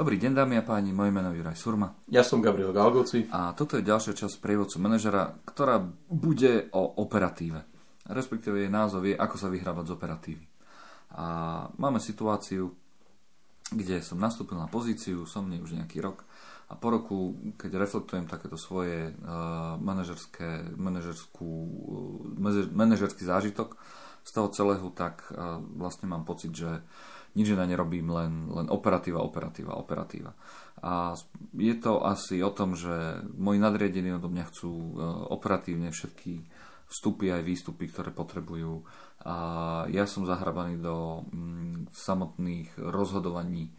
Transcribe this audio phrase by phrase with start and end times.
[0.00, 1.92] Dobrý deň, dámy a páni, moje meno je Juraj Surma.
[2.08, 3.28] Ja som Gabriel Galgoci.
[3.28, 5.76] A toto je ďalšia časť prievodcu manažera, ktorá
[6.08, 7.60] bude o operatíve.
[8.08, 10.44] Respektíve jej názov je Ako sa vyhrávať z operatívy.
[11.20, 11.26] A
[11.76, 12.72] máme situáciu,
[13.68, 16.24] kde som nastúpil na pozíciu, som nie už nejaký rok
[16.72, 21.50] a po roku, keď reflektujem takéto svoje uh, manažerské, manažerskú,
[22.40, 23.76] uh, manažerský zážitok
[24.24, 26.80] z toho celého, tak uh, vlastne mám pocit, že
[27.34, 30.34] nič iné nerobím, len, len operatíva, operatíva, operatíva.
[30.80, 31.14] A
[31.54, 34.90] je to asi o tom, že moji nadriadení odo mňa chcú e,
[35.28, 36.40] operatívne všetky
[36.90, 38.82] vstupy aj výstupy, ktoré potrebujú.
[39.22, 39.34] A
[39.92, 43.70] ja som zahrabaný do mm, samotných rozhodovaní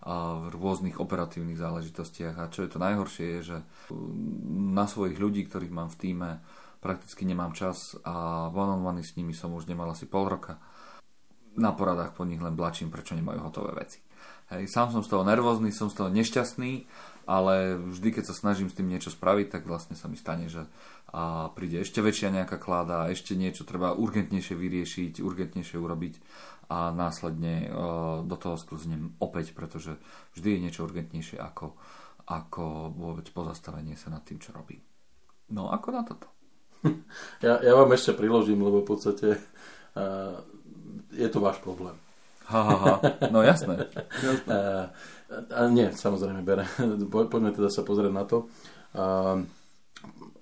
[0.00, 2.36] a v rôznych operatívnych záležitostiach.
[2.40, 3.58] A čo je to najhoršie, je, že
[3.90, 6.30] mm, na svojich ľudí, ktorých mám v týme,
[6.80, 10.56] prakticky nemám čas a one s nimi som už nemal asi pol roka
[11.56, 13.98] na poradách po nich len blačím, prečo nemajú hotové veci.
[14.50, 16.86] Hej, sám som z toho nervózny, som z toho nešťastný,
[17.30, 20.66] ale vždy, keď sa snažím s tým niečo spraviť, tak vlastne sa mi stane, že
[21.10, 26.14] a príde ešte väčšia nejaká kláda, ešte niečo treba urgentnejšie vyriešiť, urgentnejšie urobiť
[26.70, 29.98] a následne uh, do toho sklznem opäť, pretože
[30.38, 31.74] vždy je niečo urgentnejšie ako,
[32.30, 34.78] ako vôbec pozastavenie sa nad tým, čo robím.
[35.50, 36.26] No, ako na toto?
[37.44, 40.38] Ja, ja vám ešte priložím, lebo v podstate uh,
[41.12, 41.94] je to váš problém.
[42.50, 42.94] Ha, ha, ha.
[43.30, 43.86] No jasné.
[44.10, 44.50] jasné.
[44.50, 44.90] A,
[45.54, 46.66] a nie, samozrejme, bere.
[47.30, 48.50] Poďme teda sa pozrieť na to.
[48.94, 49.38] A,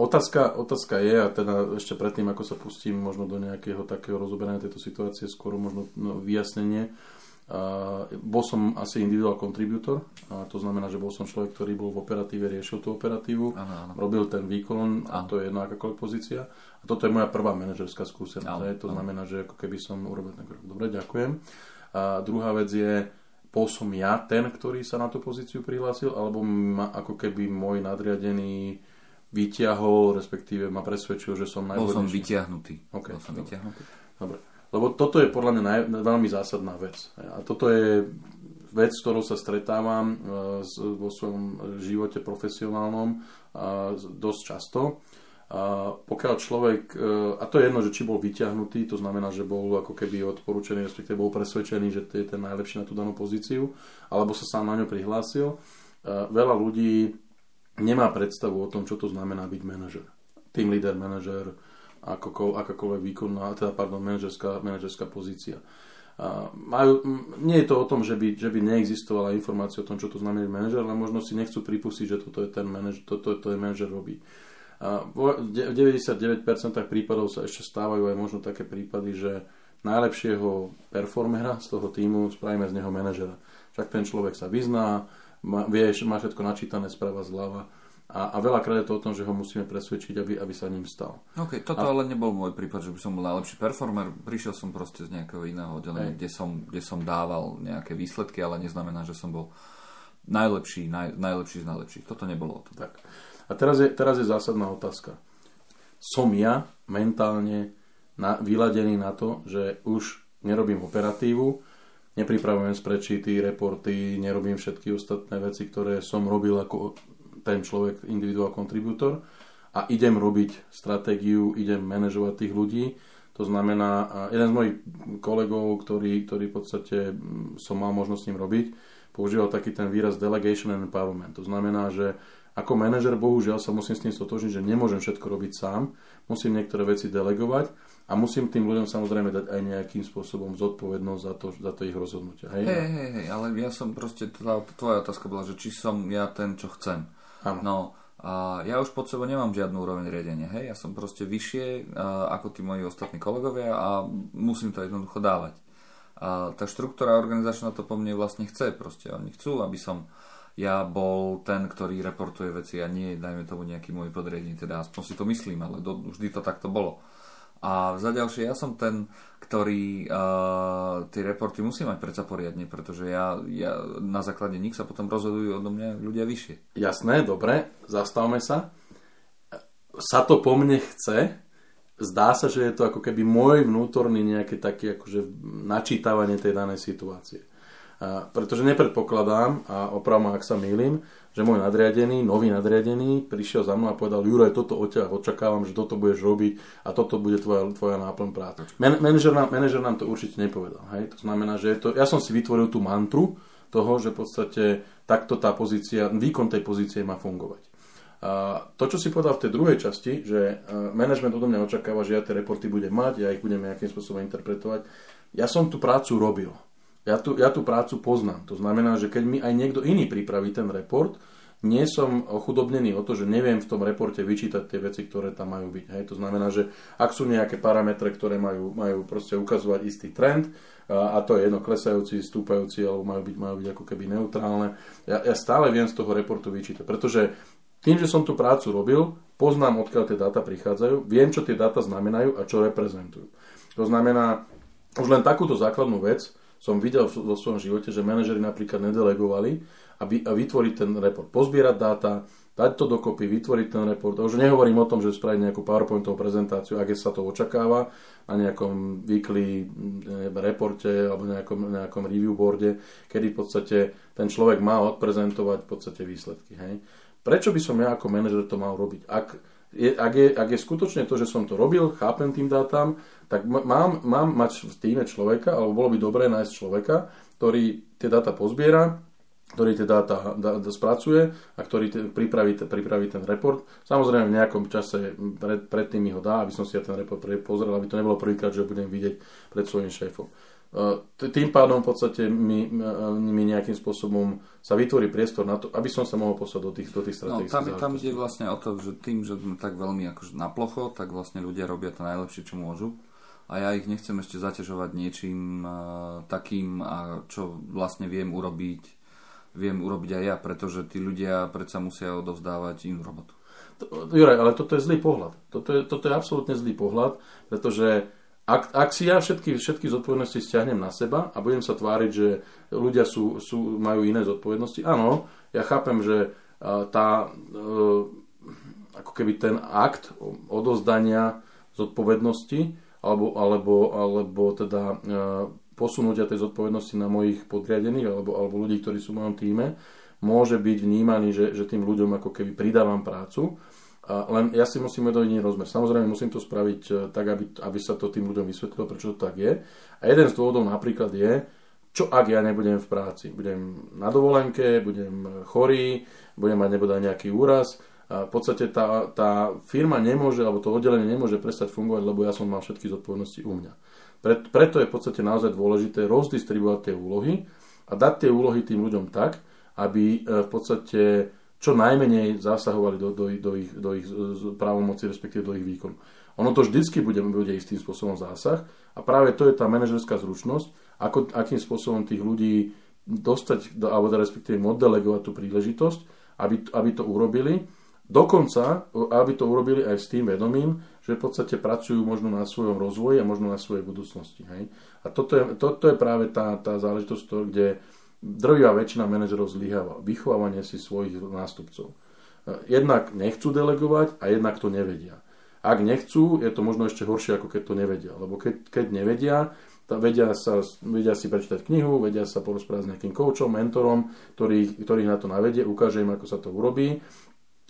[0.01, 4.63] otázka, otázka je, a teda ešte predtým, ako sa pustím možno do nejakého takého rozoberania
[4.63, 6.89] tejto situácie, skôr možno no, vyjasnenie,
[8.21, 12.05] bol som asi individual contributor, a to znamená, že bol som človek, ktorý bol v
[12.05, 13.93] operatíve, riešil tú operatívu, ano, ano.
[13.97, 16.45] robil ten výkon, a to je jedna akákoľvek pozícia.
[16.49, 18.53] A toto je moja prvá manažerská skúsenosť.
[18.53, 19.01] Ano, to ano.
[19.01, 20.61] znamená, že ako keby som urobil ten krok.
[20.61, 21.31] Dobre, ďakujem.
[21.97, 23.09] A druhá vec je,
[23.49, 27.81] bol som ja ten, ktorý sa na tú pozíciu prihlásil, alebo ma ako keby môj
[27.81, 28.77] nadriadený
[29.33, 31.97] vyťahol, respektíve ma presvedčil, že som najvhodnejší.
[31.97, 32.75] Bol som vyťahnutý.
[32.93, 33.45] Okay, bol som dobre.
[33.49, 33.83] vyťahnutý.
[34.21, 34.39] Dobre.
[34.69, 37.11] Lebo toto je podľa mňa naj, veľmi zásadná vec.
[37.17, 38.05] A toto je
[38.75, 40.19] vec, s ktorou sa stretávam uh,
[40.77, 44.81] vo svojom živote profesionálnom uh, dosť často.
[45.49, 46.93] A pokiaľ človek,
[47.41, 50.85] a to je jedno, že či bol vyťahnutý, to znamená, že bol ako keby odporúčený,
[50.85, 53.73] respektíve bol presvedčený, že to je ten najlepší na tú danú pozíciu,
[54.13, 55.57] alebo sa sám na ňu prihlásil,
[56.05, 57.17] veľa ľudí
[57.81, 60.05] nemá predstavu o tom, čo to znamená byť manažer.
[60.53, 61.57] Team leader, manažer,
[62.03, 65.59] ako, akákoľvek výkonná, teda pardon, manažerská, manažerská pozícia.
[66.19, 67.07] A majú,
[67.39, 70.19] nie je to o tom, že by, že by neexistovala informácia o tom, čo to
[70.19, 73.59] znamená manažer, ale možno si nechcú pripustiť, že toto je ten manažer, toto, to je
[73.59, 74.19] manažer robí.
[74.79, 76.43] A v 99%
[76.91, 79.33] prípadov sa ešte stávajú aj možno také prípady, že
[79.87, 83.39] najlepšieho performera z toho týmu spravíme z neho manažera.
[83.79, 85.07] Však ten človek sa vyzná,
[85.47, 87.71] má, vie, má všetko načítané sprava zľava
[88.09, 90.89] a, a veľakrát je to o tom, že ho musíme presvedčiť, aby, aby sa ním
[90.89, 91.21] stal.
[91.37, 91.93] OK, toto a...
[91.93, 94.09] ale nebol môj prípad, že by som bol najlepší performer.
[94.25, 98.65] Prišiel som proste z nejakého iného oddelenia, kde som, kde som dával nejaké výsledky, ale
[98.65, 99.53] neznamená, že som bol
[100.25, 102.05] najlepší, naj, najlepší z najlepších.
[102.09, 102.81] Toto nebolo o tom.
[102.81, 102.97] Tak.
[103.49, 105.21] A teraz je, teraz je zásadná otázka.
[106.01, 107.77] Som ja mentálne
[108.17, 111.61] na, vyladený na to, že už nerobím operatívu,
[112.17, 116.97] nepripravujem sprečity, reporty, nerobím všetky ostatné veci, ktoré som robil ako
[117.49, 119.25] ten človek individual contributor
[119.73, 122.85] a idem robiť stratégiu, idem manažovať tých ľudí.
[123.41, 124.75] To znamená, jeden z mojich
[125.25, 126.97] kolegov, ktorý, ktorý v podstate
[127.57, 128.67] som mal možnosť s ním robiť,
[129.15, 131.39] používal taký ten výraz delegation and empowerment.
[131.39, 132.19] To znamená, že
[132.59, 135.95] ako manažer bohužiaľ sa musím s tým stotožniť, že nemôžem všetko robiť sám,
[136.27, 137.71] musím niektoré veci delegovať
[138.11, 141.95] a musím tým ľuďom samozrejme dať aj nejakým spôsobom zodpovednosť za to, za to ich
[141.95, 142.51] rozhodnutie.
[142.51, 146.27] Hej, hej, hej, hej ale ja som proste, tvoja otázka bola, že či som ja
[146.27, 147.07] ten, čo chcem.
[147.47, 147.61] Ano.
[147.63, 147.79] No,
[148.19, 152.35] a ja už pod sebou nemám žiadnu úroveň riadenia, hej, ja som proste vyššie uh,
[152.35, 154.03] ako tí moji ostatní kolegovia a
[154.35, 155.55] musím to jednoducho dávať.
[156.19, 160.11] A tá štruktúra organizačná to po mne vlastne chce, proste oni chcú, aby som
[160.59, 165.03] ja bol ten, ktorý reportuje veci a nie, dajme tomu nejaký môj podriadení, teda aspoň
[165.07, 166.99] si to myslím, ale do, vždy to takto bolo.
[167.59, 169.11] A za ďalšie, ja som ten,
[169.43, 174.85] ktorý uh, tie reporty musí mať predsa poriadne, pretože ja, ja na základe nich sa
[174.85, 176.77] potom rozhodujú odo mňa ľudia vyššie.
[176.79, 178.71] Jasné, dobre, zastavme sa.
[179.99, 181.35] Sa to po mne chce,
[181.99, 185.27] zdá sa, že je to ako keby môj vnútorný nejaké také akože
[185.67, 187.48] načítavanie tej danej situácie.
[187.99, 191.03] Uh, pretože nepredpokladám, a opravom ak sa mýlim,
[191.35, 195.67] že môj nadriadený, nový nadriadený, prišiel za mnou a povedal, Juraj, toto od ťa očakávam,
[195.67, 198.63] že toto budeš robiť a toto bude tvoja, tvoja náplň práce.
[198.79, 200.83] Man, manažer, nám, manažer nám to určite nepovedal.
[200.95, 201.15] Hej?
[201.15, 203.35] To znamená, že to, ja som si vytvoril tú mantru,
[203.69, 204.65] toho, že v podstate
[205.05, 207.63] takto tá pozícia, výkon tej pozície má fungovať.
[208.19, 212.19] A to, čo si povedal v tej druhej časti, že management odo mňa očakáva, že
[212.19, 214.83] ja tie reporty budem mať, ja ich budem nejakým spôsobom interpretovať,
[215.39, 216.51] ja som tú prácu robil.
[217.09, 218.45] Ja tú, ja tú prácu poznám.
[218.53, 221.17] To znamená, že keď mi aj niekto iný pripraví ten report,
[221.65, 225.57] nie som ochudobnený o to, že neviem v tom reporte vyčítať tie veci, ktoré tam
[225.57, 225.87] majú byť.
[225.91, 226.03] Hej.
[226.13, 226.71] To znamená, že
[227.01, 230.53] ak sú nejaké parametre, ktoré majú, majú proste ukazovať istý trend,
[230.89, 234.69] a to je jedno klesajúci, stúpajúci, alebo majú byť, majú byť ako keby neutrálne,
[235.05, 237.35] ja, ja stále viem z toho reportu vyčítať, pretože
[237.85, 239.01] tým, že som tú prácu robil,
[239.37, 243.29] poznám, odkiaľ tie dáta prichádzajú, viem, čo tie dáta znamenajú a čo reprezentujú.
[243.77, 244.49] To znamená,
[244.97, 249.51] už len takúto základnú vec som videl vo svojom živote, že manažeri napríklad nedelegovali,
[249.99, 252.13] a, a vytvoriť ten report, pozbierať dáta,
[252.55, 254.19] dať to dokopy, vytvoriť ten report.
[254.19, 257.91] A už nehovorím o tom, že spraviť nejakú PowerPointovú prezentáciu, ak sa to očakáva
[258.27, 259.71] na nejakom weekly
[260.35, 263.79] reporte alebo nejakom, nejakom review boarde, kedy v podstate
[264.15, 266.59] ten človek má odprezentovať v podstate výsledky.
[266.59, 266.83] Hej.
[267.23, 269.07] Prečo by som ja ako manažer to mal robiť?
[269.07, 269.39] Ak
[269.75, 272.97] je, ak, je, ak je skutočne to, že som to robil, chápem tým dátam,
[273.29, 278.09] tak mám, mám mať v týme človeka, alebo bolo by dobré nájsť človeka, ktorý tie
[278.09, 279.05] dáta pozbiera,
[279.49, 283.65] ktorý tie dáta dá, dá, spracuje a ktorý te, pripraví, te, pripraví ten report.
[283.89, 287.25] Samozrejme v nejakom čase pred, predtým mi ho dá, aby som si ja ten report
[287.41, 289.15] pozrel, aby to nebolo prvýkrát, že ho budem vidieť
[289.53, 290.29] pred svojím šéfom.
[291.17, 296.05] Tým pádom v podstate mi, mi nejakým spôsobom sa vytvorí priestor na to, aby som
[296.05, 298.77] sa mohol poslať do tých, do tých strategických no, tam, tam ide vlastne o to,
[298.77, 302.45] že tým, že sme tak veľmi akože na plocho, tak vlastne ľudia robia to najlepšie,
[302.45, 303.01] čo môžu
[303.49, 305.73] a ja ich nechcem ešte zaťažovať niečím uh,
[306.29, 308.99] takým, uh, čo vlastne viem urobiť
[309.59, 313.35] viem urobiť aj ja, pretože tí ľudia predsa musia odovzdávať inú robotu.
[313.91, 315.35] Juraj, ale toto je zlý pohľad.
[315.51, 317.19] Toto je, toto je absolútne zlý pohľad,
[317.51, 318.11] pretože
[318.49, 322.43] ak, ak si ja všetky, všetky zodpovednosti stiahnem na seba a budem sa tváriť, že
[322.73, 326.33] ľudia sú, sú, majú iné zodpovednosti, áno, ja chápem, že
[326.91, 327.59] tá, e,
[328.99, 330.11] ako keby ten akt
[330.51, 331.45] odozdania
[331.79, 334.97] zodpovednosti alebo, alebo, alebo teda e,
[335.79, 339.67] posunutia tej zodpovednosti na mojich podriadených alebo, alebo ľudí, ktorí sú v mojom týme,
[340.19, 343.59] môže byť vnímaný, že, že tým ľuďom ako keby pridávam prácu.
[344.09, 345.69] A len ja si musím vedieť rozmer.
[345.69, 349.29] Samozrejme musím to spraviť e, tak, aby, aby sa to tým ľuďom vysvetlilo, prečo to
[349.29, 349.63] tak je.
[350.01, 351.45] A jeden z dôvodov napríklad je,
[351.93, 353.31] čo ak ja nebudem v práci.
[353.35, 356.07] Budem na dovolenke, budem chorý,
[356.39, 357.83] budem mať nebude nejaký úraz.
[358.09, 362.49] V podstate tá, tá firma nemôže, alebo to oddelenie nemôže prestať fungovať, lebo ja som
[362.49, 363.73] mal všetky zodpovednosti u mňa.
[364.49, 367.45] Preto je v podstate naozaj dôležité rozdistribuovať tie úlohy
[367.85, 369.37] a dať tie úlohy tým ľuďom tak,
[369.77, 371.03] aby e, v podstate
[371.61, 374.07] čo najmenej zasahovali do, do, do ich, do ich
[374.57, 375.95] právomoci, respektíve do ich výkonu.
[376.39, 378.63] Ono to vždycky bude, bude istým spôsobom zásah
[378.95, 380.71] a práve to je tá manažerská zručnosť,
[381.03, 382.73] ako, akým spôsobom tých ľudí
[383.05, 386.01] dostať, alebo respektíve moddelegovať tú príležitosť,
[386.39, 387.67] aby, aby to urobili
[388.09, 392.81] Dokonca, aby to urobili aj s tým vedomím, že v podstate pracujú možno na svojom
[392.81, 394.49] rozvoji a možno na svojej budúcnosti.
[394.49, 394.73] Hej?
[395.05, 397.77] A toto je, toto je práve tá, tá záležitosť, kde
[398.25, 400.01] drvivá väčšina manažerov zlyháva.
[400.01, 401.93] Vychovávanie si svojich nástupcov.
[402.65, 405.21] Jednak nechcú delegovať a jednak to nevedia.
[405.61, 408.13] Ak nechcú, je to možno ešte horšie, ako keď to nevedia.
[408.17, 409.53] Lebo keď, keď nevedia,
[409.85, 415.05] vedia, sa, vedia si prečítať knihu, vedia sa porozprávať s nejakým koučom, mentorom, ktorý, ktorý
[415.05, 417.05] na to navedie, ukáže im, ako sa to urobí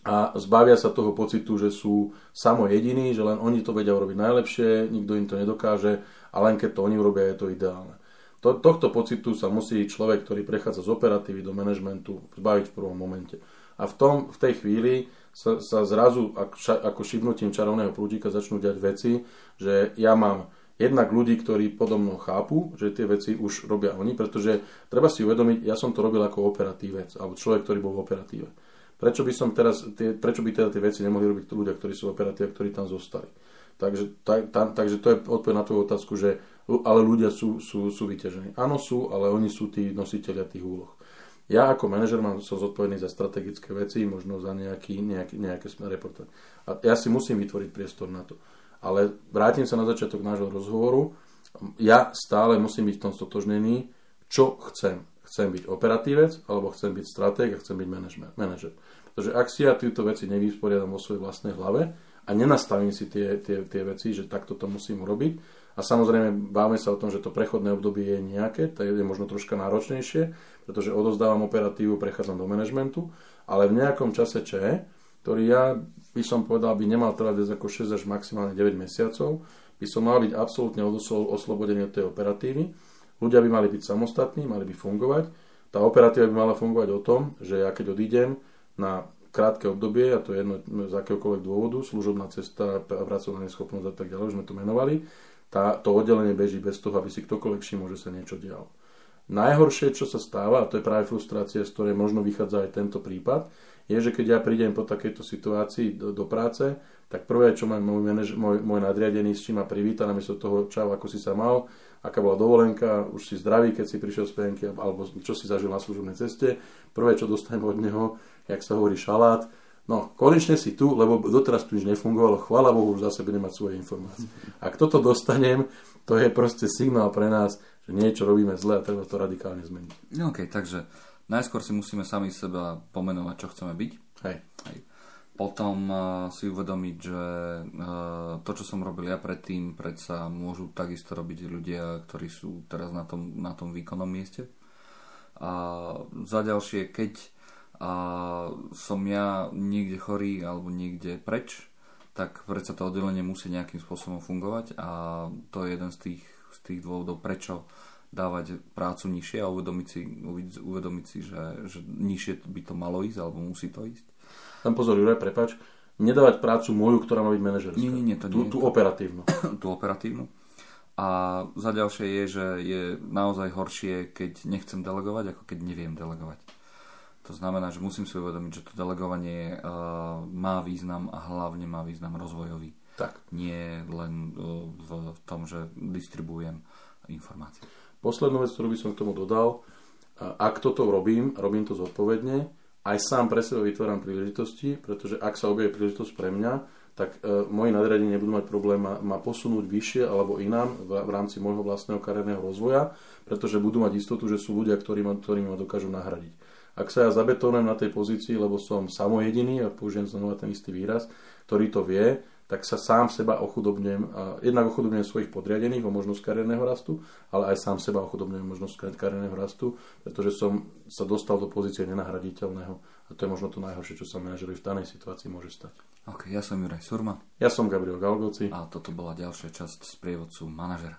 [0.07, 4.15] a zbavia sa toho pocitu, že sú samo jediní, že len oni to vedia urobiť
[4.15, 6.01] najlepšie, nikto im to nedokáže
[6.31, 7.99] a len keď to oni urobia, je to ideálne.
[8.39, 12.95] To, tohto pocitu sa musí človek, ktorý prechádza z operatívy do manažmentu, zbaviť v prvom
[12.95, 13.43] momente.
[13.79, 14.95] A v, tom, v tej chvíli
[15.35, 16.35] sa, sa zrazu
[16.67, 19.13] ako šibnutím čarovného prúdika začnú diať veci,
[19.59, 24.63] že ja mám jednak ľudí, ktorí podobno chápu, že tie veci už robia oni, pretože
[24.87, 28.49] treba si uvedomiť, ja som to robil ako operatívec, alebo človek, ktorý bol v operatíve.
[28.99, 32.11] Prečo by, som teraz, tie, prečo by teda tie veci nemohli robiť ľudia, ktorí sú
[32.11, 33.31] operatívi, ktorí tam zostali?
[33.79, 37.95] Takže, ta, ta, takže to je odpoveď na tvoju otázku, že ale ľudia sú, sú,
[37.95, 38.59] sú vyťažení.
[38.59, 40.99] Áno sú, ale oni sú tí nositeľia tých úloh.
[41.49, 46.29] Ja ako manažer mám, som zodpovedný za strategické veci, možno za nejaký, nejaký, nejaké reportáž.
[46.69, 48.37] A ja si musím vytvoriť priestor na to.
[48.85, 51.17] Ale vrátim sa na začiatok nášho rozhovoru.
[51.81, 53.89] Ja stále musím byť v tom stotožnený,
[54.29, 57.89] čo chcem chcem byť operatívec, alebo chcem byť stratég a chcem byť
[58.35, 58.73] manažer.
[59.13, 61.93] Pretože ak si ja tieto veci nevysporiadam vo svojej vlastnej hlave
[62.25, 66.75] a nenastavím si tie, tie, tie veci, že takto to musím urobiť, a samozrejme báme
[66.75, 70.35] sa o tom, že to prechodné obdobie je nejaké, to je možno troška náročnejšie,
[70.67, 73.15] pretože odozdávam operatívu, prechádzam do manažmentu,
[73.47, 74.91] ale v nejakom čase če,
[75.23, 75.79] ktorý ja
[76.19, 79.47] by som povedal, by nemal trvať viac ako 6 až maximálne 9 mesiacov,
[79.79, 82.75] by som mal byť absolútne oslobodený od tej operatívy
[83.19, 85.25] Ľudia by mali byť samostatní, mali by fungovať.
[85.75, 88.39] Tá operatíva by mala fungovať o tom, že ja keď odídem
[88.79, 93.95] na krátke obdobie, a to je jedno z akéhokoľvek dôvodu, služobná cesta, pracovná neschopnosť a
[93.95, 95.05] tak ďalej, už sme to menovali,
[95.53, 98.69] tá, to oddelenie beží bez toho, aby si ktokoľvek všimol, že sa niečo dialo.
[99.29, 102.99] Najhoršie, čo sa stáva, a to je práve frustrácia, z ktorej možno vychádza aj tento
[103.05, 103.53] prípad,
[103.89, 106.77] je, že keď ja prídem po takejto situácii do, do práce,
[107.09, 108.05] tak prvé, čo má môj,
[108.37, 111.69] môj, môj nadriadený, s čím ma privíta, namiesto toho, čau, ako si sa mal,
[112.03, 115.71] aká bola dovolenka, už si zdravý, keď si prišiel z penky, alebo čo si zažil
[115.71, 116.59] na služobnej ceste.
[116.95, 118.05] Prvé, čo dostanem od neho,
[118.47, 119.51] jak sa hovorí, šalát.
[119.89, 123.57] No, konečne si tu, lebo doteraz tu nič nefungovalo, chvála Bohu, už zase budem mať
[123.57, 124.29] svoje informácie.
[124.61, 125.65] Ak toto dostanem,
[126.05, 127.57] to je proste signál pre nás,
[127.89, 130.13] že niečo robíme zle a treba to radikálne zmeniť.
[130.21, 130.85] No, OK, takže
[131.33, 133.93] najskôr si musíme sami seba pomenovať, čo chceme byť.
[134.29, 134.37] Hej.
[134.69, 134.79] Hej.
[135.39, 136.03] Potom uh,
[136.35, 137.23] si uvedomiť, že
[137.63, 142.91] uh, to, čo som robil ja predtým, predsa môžu takisto robiť ľudia, ktorí sú teraz
[142.91, 144.51] na tom, na tom výkonnom mieste.
[145.39, 145.95] A
[146.27, 147.13] za ďalšie, keď
[147.79, 151.71] uh, som ja niekde chorý alebo niekde preč,
[152.19, 154.91] tak predsa to oddelenie musí nejakým spôsobom fungovať a
[155.55, 157.63] to je jeden z tých, z tých dôvodov, prečo
[158.09, 160.01] dávať prácu nižšie a uvedomiť si,
[160.59, 164.07] uvedomiť si že, že nižšie by to malo ísť alebo musí to ísť.
[164.65, 165.55] Tam pozor, Juraj, prepač,
[166.01, 167.79] nedávať prácu moju, ktorá má byť manažerská.
[167.79, 168.51] Nie, nie, nie, to tú, nie.
[168.51, 169.23] Tú operatívnu.
[169.63, 170.27] tú operatívnu.
[170.99, 171.07] A
[171.55, 176.43] za ďalšie je, že je naozaj horšie, keď nechcem delegovať, ako keď neviem delegovať.
[177.31, 181.87] To znamená, že musím si uvedomiť, že to delegovanie uh, má význam a hlavne má
[181.87, 182.75] význam rozvojový.
[182.99, 183.15] Tak.
[183.31, 186.65] Nie len uh, v tom, že distribuujem
[187.07, 187.63] informácie.
[187.99, 189.67] Poslednú vec, ktorú by som k tomu dodal,
[190.19, 192.51] ak toto robím, robím to zodpovedne,
[192.87, 196.53] aj sám pre seba vytváram príležitosti, pretože ak sa objaví príležitosť pre mňa,
[196.99, 201.11] tak e, moji nadriadení nebudú mať problém ma, ma posunúť vyššie alebo inám v, v
[201.15, 205.47] rámci môjho vlastného kariérneho rozvoja, pretože budú mať istotu, že sú ľudia, ktorí ma, ktorí
[205.47, 206.35] ma dokážu nahradiť.
[206.75, 210.75] Ak sa ja zabetonujem na tej pozícii, lebo som samojediný, a použijem znova ten istý
[210.75, 211.07] výraz,
[211.47, 214.03] ktorý to vie, tak sa sám seba ochudobňujem,
[214.41, 219.37] jednak ochudobňujem svojich podriadených o možnosť kariérneho rastu, ale aj sám seba ochudobňujem možnosť kariérneho
[219.37, 222.75] rastu, pretože som sa dostal do pozície nenahraditeľného
[223.09, 225.77] a to je možno to najhoršie, čo sa manažerovi v danej situácii môže stať.
[226.09, 227.21] Ok, ja som Juraj Surma.
[227.37, 228.49] Ja som Gabriel Galgoci.
[228.49, 230.97] A toto bola ďalšia časť z prievodcu manažera.